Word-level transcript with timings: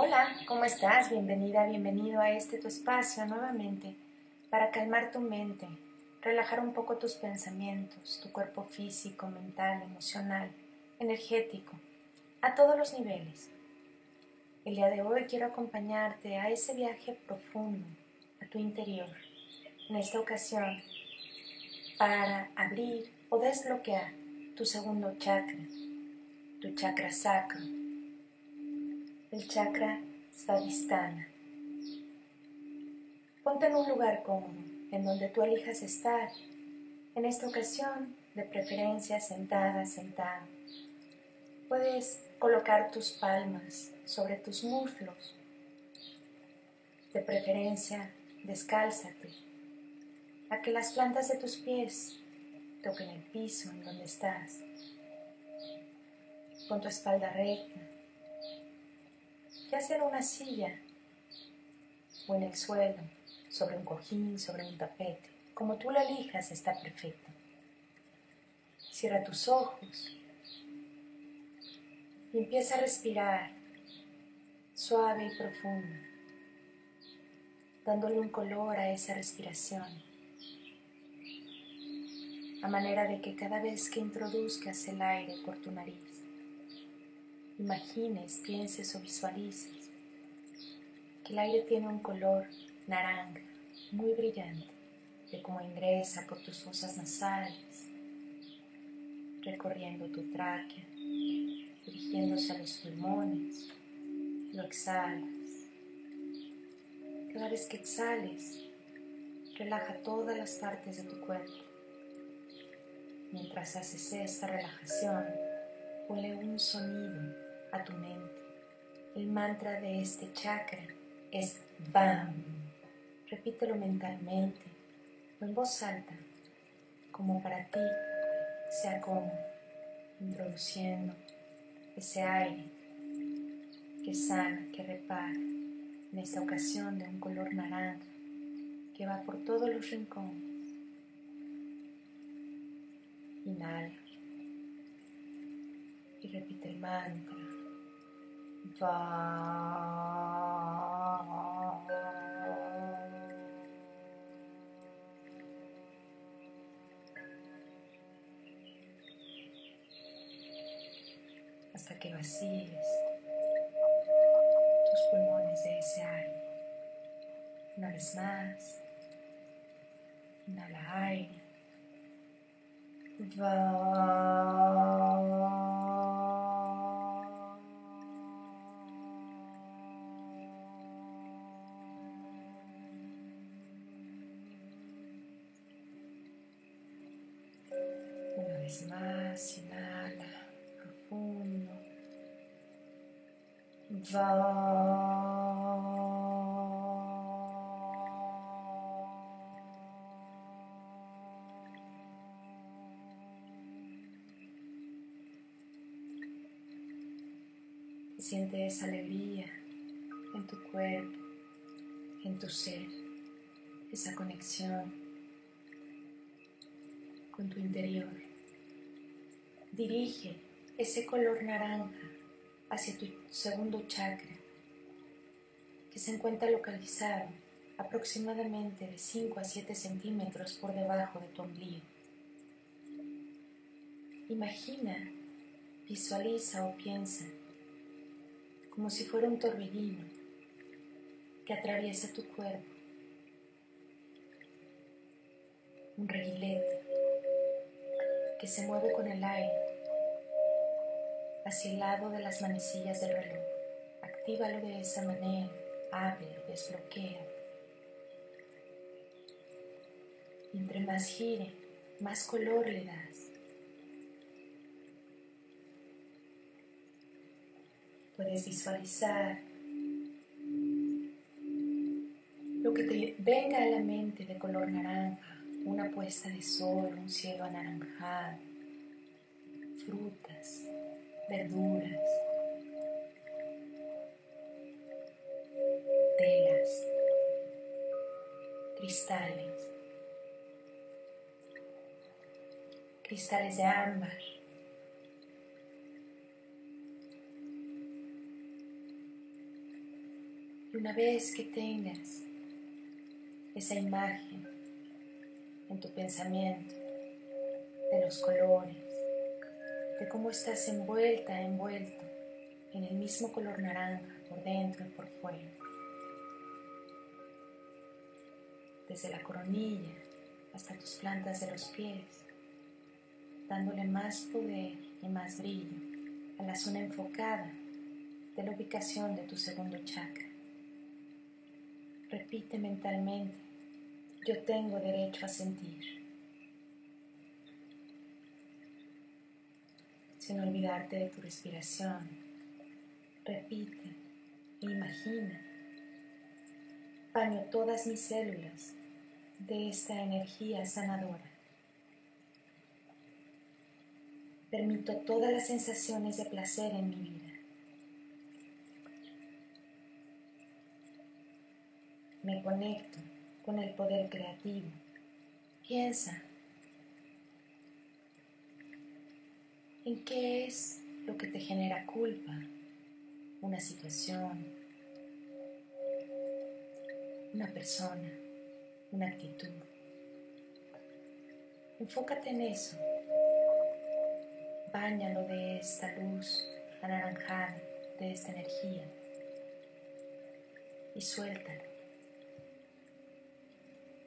Hola, 0.00 0.28
¿cómo 0.46 0.64
estás? 0.64 1.10
Bienvenida, 1.10 1.66
bienvenido 1.66 2.20
a 2.20 2.30
este 2.30 2.58
tu 2.58 2.68
espacio 2.68 3.26
nuevamente 3.26 3.96
para 4.48 4.70
calmar 4.70 5.10
tu 5.10 5.18
mente, 5.18 5.66
relajar 6.22 6.60
un 6.60 6.72
poco 6.72 6.98
tus 6.98 7.14
pensamientos, 7.14 8.20
tu 8.22 8.30
cuerpo 8.30 8.62
físico, 8.62 9.26
mental, 9.26 9.82
emocional, 9.82 10.52
energético, 11.00 11.72
a 12.42 12.54
todos 12.54 12.78
los 12.78 12.92
niveles. 12.96 13.50
El 14.64 14.76
día 14.76 14.86
de 14.86 15.02
hoy 15.02 15.24
quiero 15.24 15.46
acompañarte 15.46 16.36
a 16.36 16.48
ese 16.48 16.74
viaje 16.74 17.18
profundo, 17.26 17.84
a 18.40 18.46
tu 18.46 18.60
interior, 18.60 19.10
en 19.90 19.96
esta 19.96 20.20
ocasión, 20.20 20.80
para 21.98 22.50
abrir 22.54 23.12
o 23.30 23.38
desbloquear 23.40 24.12
tu 24.56 24.64
segundo 24.64 25.16
chakra, 25.18 25.58
tu 26.60 26.72
chakra 26.76 27.10
sacro 27.10 27.87
el 29.30 29.46
chakra 29.46 30.00
Svadhisthana. 30.34 31.28
Ponte 33.42 33.66
en 33.66 33.74
un 33.74 33.86
lugar 33.88 34.22
cómodo, 34.22 34.62
en 34.90 35.04
donde 35.04 35.28
tú 35.28 35.42
elijas 35.42 35.82
estar. 35.82 36.30
En 37.14 37.26
esta 37.26 37.46
ocasión, 37.46 38.16
de 38.34 38.44
preferencia 38.44 39.20
sentada, 39.20 39.84
sentado. 39.84 40.46
Puedes 41.68 42.20
colocar 42.38 42.90
tus 42.90 43.10
palmas 43.10 43.90
sobre 44.06 44.36
tus 44.36 44.64
muslos. 44.64 45.34
De 47.12 47.20
preferencia, 47.20 48.10
descálzate, 48.44 49.30
a 50.48 50.62
que 50.62 50.70
las 50.70 50.92
plantas 50.92 51.28
de 51.28 51.36
tus 51.36 51.56
pies 51.56 52.16
toquen 52.82 53.10
el 53.10 53.22
piso 53.24 53.70
en 53.70 53.84
donde 53.84 54.04
estás. 54.04 54.60
Con 56.68 56.80
tu 56.80 56.88
espalda 56.88 57.30
recta, 57.30 57.87
ya 59.70 59.80
sea 59.80 59.96
en 59.96 60.02
una 60.02 60.22
silla 60.22 60.74
o 62.26 62.34
en 62.34 62.42
el 62.42 62.56
suelo, 62.56 62.98
sobre 63.50 63.76
un 63.76 63.84
cojín, 63.84 64.38
sobre 64.38 64.64
un 64.64 64.76
tapete, 64.76 65.28
como 65.54 65.76
tú 65.76 65.90
lo 65.90 66.00
elijas 66.00 66.50
está 66.52 66.78
perfecto. 66.80 67.30
Cierra 68.92 69.24
tus 69.24 69.48
ojos 69.48 70.16
y 72.32 72.38
empieza 72.38 72.76
a 72.76 72.80
respirar 72.80 73.50
suave 74.74 75.26
y 75.26 75.36
profundo, 75.36 75.96
dándole 77.84 78.20
un 78.20 78.28
color 78.28 78.76
a 78.76 78.92
esa 78.92 79.14
respiración, 79.14 79.86
a 82.62 82.68
manera 82.68 83.06
de 83.06 83.20
que 83.20 83.34
cada 83.34 83.60
vez 83.60 83.88
que 83.90 84.00
introduzcas 84.00 84.86
el 84.88 85.00
aire 85.00 85.34
por 85.44 85.56
tu 85.56 85.70
nariz, 85.70 86.17
imagines, 87.58 88.40
pienses 88.44 88.94
o 88.94 89.00
visualices 89.00 89.90
que 91.24 91.32
el 91.32 91.40
aire 91.40 91.62
tiene 91.62 91.88
un 91.88 91.98
color 91.98 92.46
naranja, 92.86 93.40
muy 93.92 94.12
brillante, 94.14 94.66
de 95.32 95.42
cómo 95.42 95.60
ingresa 95.60 96.24
por 96.26 96.38
tus 96.38 96.60
fosas 96.60 96.96
nasales, 96.96 97.88
recorriendo 99.42 100.06
tu 100.06 100.22
tráquea, 100.30 100.84
dirigiéndose 101.84 102.52
a 102.52 102.58
los 102.58 102.72
pulmones, 102.78 103.68
lo 104.52 104.62
exhalas. 104.62 105.28
Cada 107.32 107.48
vez 107.50 107.66
que 107.66 107.76
exhales, 107.76 108.58
relaja 109.58 109.94
todas 110.04 110.36
las 110.36 110.52
partes 110.52 110.96
de 110.96 111.02
tu 111.02 111.20
cuerpo. 111.20 111.52
Mientras 113.32 113.76
haces 113.76 114.12
esta 114.14 114.46
relajación, 114.46 115.26
ponle 116.06 116.34
un 116.36 116.58
sonido 116.58 117.47
a 117.72 117.84
tu 117.84 117.92
mente. 117.94 118.42
El 119.14 119.26
mantra 119.26 119.80
de 119.80 120.00
este 120.00 120.32
chakra 120.32 120.82
es 121.30 121.60
BAM. 121.92 122.32
Repítelo 123.30 123.76
mentalmente 123.76 124.60
o 125.40 125.44
en 125.44 125.54
voz 125.54 125.82
alta, 125.82 126.14
como 127.10 127.42
para 127.42 127.64
ti 127.66 127.80
sea 128.82 129.00
como 129.00 129.32
introduciendo 130.20 131.14
ese 131.96 132.22
aire 132.22 132.64
que 134.04 134.14
sana, 134.14 134.66
que 134.74 134.82
repara, 134.82 135.34
en 135.34 136.18
esta 136.18 136.40
ocasión 136.40 136.98
de 136.98 137.08
un 137.08 137.20
color 137.20 137.52
naranja 137.52 137.98
que 138.96 139.06
va 139.06 139.20
por 139.22 139.44
todos 139.44 139.68
los 139.68 139.90
rincones. 139.90 140.42
Inhala 143.44 143.92
y 146.22 146.28
repite 146.28 146.70
el 146.70 146.78
mantra. 146.78 147.57
Hasta 161.74 161.98
que 161.98 162.12
vacíes 162.14 162.86
tus 164.90 165.00
pulmones 165.10 165.62
de 165.64 165.78
ese 165.78 166.02
aire. 166.02 166.44
Una 167.76 167.90
vez 167.90 168.14
más, 168.16 168.82
inhala 170.46 171.04
aire. 171.04 171.42
más, 173.18 174.87
Siente 208.18 208.66
esa 208.66 208.84
alegría 208.84 209.46
en 210.34 210.46
tu 210.46 210.62
cuerpo, 210.70 211.18
en 212.24 212.38
tu 212.38 212.48
ser, 212.48 212.86
esa 213.90 214.14
conexión 214.14 214.92
con 217.32 217.48
tu 217.48 217.58
interior. 217.58 218.08
Dirige 219.72 220.36
ese 220.76 221.04
color 221.04 221.42
naranja 221.42 221.90
hacia 222.70 222.98
tu 222.98 223.06
segundo 223.30 223.82
chakra, 223.88 224.36
que 225.92 225.98
se 225.98 226.14
encuentra 226.14 226.50
localizado 226.50 227.28
aproximadamente 227.78 228.86
de 228.86 228.98
5 228.98 229.40
a 229.40 229.44
7 229.44 229.74
centímetros 229.74 230.54
por 230.54 230.74
debajo 230.74 231.20
de 231.20 231.28
tu 231.28 231.42
ombligo. 231.42 231.86
Imagina, 234.28 235.10
visualiza 235.88 236.64
o 236.66 236.76
piensa 236.76 237.24
como 238.70 238.90
si 238.90 239.04
fuera 239.04 239.28
un 239.28 239.38
torbellino 239.38 240.04
que 241.46 241.54
atraviesa 241.54 242.12
tu 242.12 242.22
cuerpo, 242.28 242.74
un 245.96 246.08
reguilete 246.08 246.82
que 248.38 248.46
se 248.46 248.66
mueve 248.66 248.92
con 248.92 249.08
el 249.08 249.24
aire 249.24 249.77
hacia 251.48 251.72
el 251.72 251.78
lado 251.78 252.10
de 252.10 252.20
las 252.20 252.40
manecillas 252.42 253.00
del 253.00 253.12
reloj. 253.12 253.44
Actívalo 254.02 254.60
de 254.60 254.80
esa 254.80 255.02
manera, 255.02 255.50
ábrelo, 255.90 256.42
desbloquea. 256.48 257.28
entre 260.54 260.80
más 260.80 261.06
gire, 261.06 261.52
más 262.00 262.26
color 262.26 262.66
le 262.66 262.84
das. 262.84 263.30
Puedes 268.16 268.44
visualizar 268.44 269.38
lo 272.62 272.74
que 272.74 272.82
te 272.84 273.14
venga 273.18 273.62
a 273.62 273.66
la 273.66 273.80
mente 273.80 274.24
de 274.24 274.36
color 274.38 274.68
naranja, 274.68 275.40
una 275.64 275.88
puesta 275.90 276.28
de 276.28 276.42
sol, 276.42 276.98
un 276.98 277.08
cielo 277.08 277.44
anaranjado, 277.44 278.38
frutas, 279.86 280.62
verduras, 281.28 282.00
telas, 286.16 286.86
cristales, 288.78 289.52
cristales 293.02 293.56
de 293.58 293.62
ámbar. 293.62 294.18
Y 300.72 300.76
una 300.76 300.92
vez 300.94 301.34
que 301.34 301.44
tengas 301.44 302.22
esa 303.54 303.74
imagen 303.74 304.46
en 305.68 305.80
tu 305.80 305.92
pensamiento 305.92 306.74
de 307.92 308.00
los 308.02 308.18
colores, 308.18 308.87
de 309.98 310.08
cómo 310.08 310.30
estás 310.30 310.68
envuelta, 310.68 311.40
envuelto 311.40 312.04
en 312.72 312.84
el 312.84 312.94
mismo 312.94 313.32
color 313.32 313.58
naranja 313.58 314.06
por 314.28 314.42
dentro 314.44 314.86
y 314.86 314.90
por 314.90 315.08
fuera, 315.20 315.50
desde 318.88 319.08
la 319.10 319.20
coronilla 319.22 319.90
hasta 320.54 320.74
tus 320.74 320.96
plantas 320.96 321.40
de 321.40 321.50
los 321.50 321.64
pies, 321.68 322.02
dándole 323.48 323.84
más 323.84 324.22
poder 324.32 324.72
y 325.02 325.08
más 325.08 325.38
brillo 325.38 325.76
a 326.38 326.42
la 326.42 326.54
zona 326.54 326.80
enfocada 326.80 327.50
de 328.36 328.42
la 328.42 328.52
ubicación 328.52 329.16
de 329.16 329.22
tu 329.22 329.36
segundo 329.36 329.78
chakra. 329.84 330.26
Repite 332.10 332.58
mentalmente, 332.58 333.34
yo 334.26 334.42
tengo 334.42 334.78
derecho 334.78 335.26
a 335.26 335.28
sentir. 335.28 335.97
Sin 340.28 340.40
olvidarte 340.40 340.96
de 340.98 341.08
tu 341.08 341.22
respiración, 341.22 342.06
repite 343.24 343.96
imagina. 344.60 345.40
Baño 347.14 347.40
todas 347.50 347.86
mis 347.86 347.98
células 347.98 348.74
de 349.38 349.70
esta 349.70 350.02
energía 350.02 350.66
sanadora. 350.66 351.24
Permito 354.50 354.96
todas 354.98 355.32
las 355.32 355.46
sensaciones 355.46 356.18
de 356.18 356.26
placer 356.26 356.74
en 356.74 356.90
mi 356.90 356.96
vida. 356.96 357.32
Me 362.22 362.42
conecto 362.42 362.98
con 363.46 363.58
el 363.60 363.70
poder 363.70 364.10
creativo. 364.10 364.68
Piensa 365.66 366.22
en 369.88 370.04
qué 370.04 370.46
es 370.46 370.80
lo 371.06 371.16
que 371.16 371.28
te 371.28 371.40
genera 371.40 371.86
culpa, 371.86 372.38
una 373.40 373.58
situación, 373.58 374.46
una 377.34 377.46
persona 377.52 378.10
una 378.90 379.08
actitud. 379.08 379.50
Enfócate 381.80 382.30
en 382.30 382.40
eso. 382.40 382.76
Báñalo 384.72 385.24
de 385.24 385.58
esta 385.58 385.94
luz 385.98 386.44
anaranjada, 386.82 387.60
de 387.98 388.12
esta 388.12 388.32
energía. 388.32 388.84
Y 390.94 391.00
suéltalo. 391.00 391.62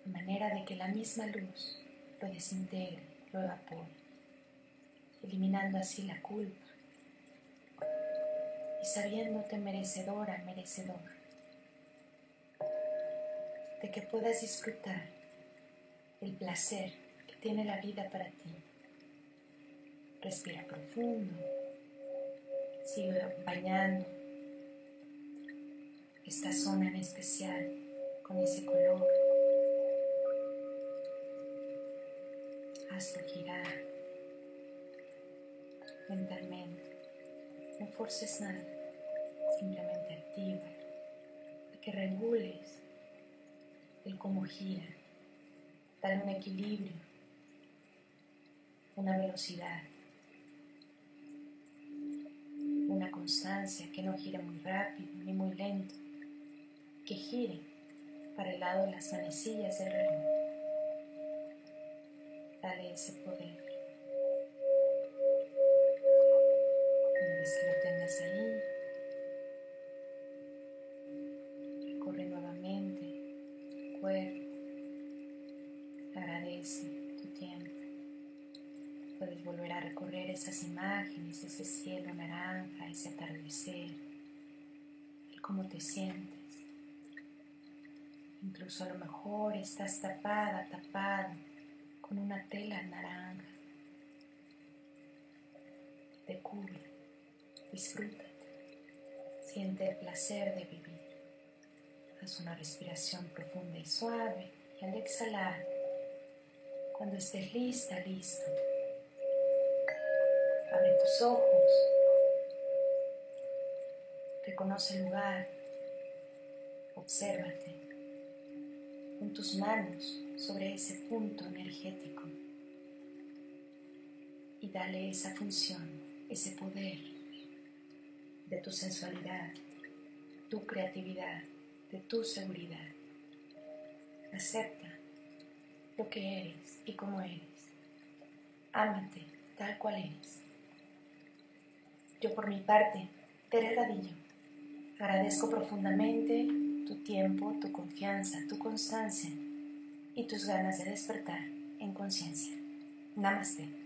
De 0.05 0.11
manera 0.11 0.53
de 0.53 0.65
que 0.65 0.75
la 0.75 0.87
misma 0.87 1.27
luz 1.27 1.79
lo 2.19 2.27
desintegre, 2.27 3.03
lo 3.31 3.41
evapore, 3.41 4.00
eliminando 5.23 5.77
así 5.77 6.03
la 6.03 6.21
culpa 6.21 6.71
y 8.81 8.85
sabiéndote 8.85 9.57
merecedora, 9.57 10.41
merecedor 10.45 11.00
de 13.81 13.91
que 13.91 14.01
puedas 14.01 14.41
disfrutar 14.41 15.01
el 16.21 16.31
placer 16.33 16.91
que 17.27 17.35
tiene 17.35 17.65
la 17.65 17.79
vida 17.81 18.07
para 18.12 18.25
ti. 18.25 18.56
Respira 20.21 20.63
profundo, 20.65 21.33
sigue 22.85 23.19
bañando 23.44 24.06
esta 26.25 26.53
zona 26.53 26.89
en 26.89 26.95
especial 26.97 27.71
con 28.24 28.38
ese 28.38 28.65
color. 28.65 29.07
Hazlo 32.91 33.24
girar 33.33 33.90
mentalmente. 36.15 36.83
No 37.79 37.87
forces 37.87 38.41
nada, 38.41 38.63
simplemente 39.57 40.13
activa, 40.13 40.61
que 41.81 41.91
regules 41.91 42.79
el 44.05 44.17
cómo 44.17 44.43
gira, 44.43 44.83
dar 46.01 46.21
un 46.23 46.29
equilibrio, 46.29 46.91
una 48.95 49.17
velocidad, 49.17 49.81
una 52.87 53.09
constancia 53.09 53.91
que 53.91 54.03
no 54.03 54.17
gire 54.17 54.39
muy 54.39 54.59
rápido 54.59 55.09
ni 55.23 55.33
muy 55.33 55.55
lento, 55.55 55.95
que 57.05 57.15
gire 57.15 57.59
para 58.35 58.53
el 58.53 58.59
lado 58.59 58.85
de 58.85 58.91
las 58.91 59.11
manecillas 59.11 59.79
del 59.79 59.91
reloj. 59.91 60.23
Dale 62.61 62.93
ese 62.93 63.13
poder. 63.13 63.70
Vez 67.51 67.68
lo 67.68 67.81
tengas 67.81 68.21
ahí, 68.21 68.62
Agradece 76.15 76.88
tu 77.21 77.27
tiempo. 77.30 77.71
Puedes 79.18 79.44
volver 79.44 79.71
a 79.71 79.80
recorrer 79.80 80.30
esas 80.30 80.63
imágenes, 80.63 81.44
ese 81.44 81.63
cielo 81.63 82.13
naranja, 82.13 82.88
ese 82.88 83.09
atardecer, 83.09 83.92
el 85.31 85.42
cómo 85.42 85.68
te 85.68 85.80
sientes. 85.80 86.39
Incluso 88.42 88.83
a 88.83 88.89
lo 88.89 89.00
mejor 89.00 89.56
estás 89.56 90.00
tapada, 90.01 90.68
tapado 90.69 91.33
con 92.01 92.18
una 92.18 92.44
tela 92.50 92.81
naranja. 92.83 93.45
Te 96.25 96.39
cubre, 96.39 96.90
disfrútate, 97.71 98.25
siente 99.45 99.89
el 99.89 99.95
placer 99.97 100.56
de 100.56 100.65
vivir. 100.65 101.01
Haz 102.21 102.39
una 102.39 102.56
respiración 102.56 103.25
profunda 103.29 103.79
y 103.79 103.85
suave 103.85 104.51
y 104.79 104.85
al 104.85 104.95
exhalar, 104.95 105.65
cuando 106.97 107.18
estés 107.18 107.51
lista, 107.53 108.00
listo, 108.01 108.45
abre 110.71 110.97
tus 111.01 111.21
ojos, 111.23 111.71
reconoce 114.45 114.97
el 114.97 115.03
lugar, 115.06 115.47
obsérvate, 116.95 117.75
con 119.17 119.34
tus 119.34 119.55
manos 119.55 120.19
sobre 120.38 120.74
ese 120.74 120.95
punto 121.10 121.45
energético 121.45 122.24
y 124.60 124.69
dale 124.69 125.10
esa 125.10 125.34
función, 125.36 125.89
ese 126.29 126.51
poder 126.51 127.20
de 128.51 128.58
tu 128.58 128.70
sensualidad, 128.70 129.50
tu 130.50 130.65
creatividad, 130.65 131.41
de 131.89 132.00
tu 132.00 132.24
seguridad. 132.24 132.86
Acepta 134.34 134.89
lo 135.98 136.10
que 136.10 136.41
eres 136.41 136.79
y 136.86 136.93
cómo 136.93 137.22
eres. 137.22 137.41
Ámate 138.74 139.25
tal 139.58 139.77
cual 139.77 139.96
eres. 139.96 140.41
Yo 142.20 142.36
por 142.36 142.50
mi 142.50 142.60
parte, 142.60 143.08
Tere 143.50 143.74
Radillo, 143.74 144.13
agradezco 145.00 145.50
profundamente 145.50 146.46
tu 146.86 146.96
tiempo, 147.03 147.55
tu 147.62 147.72
confianza, 147.72 148.38
tu 148.50 148.60
constancia 148.60 149.31
y 150.13 150.27
tus 150.27 150.46
ganas 150.46 150.84
de 150.84 150.91
despertar 150.91 151.39
en 151.79 151.93
conciencia. 151.93 152.53
Namaste. 153.15 153.80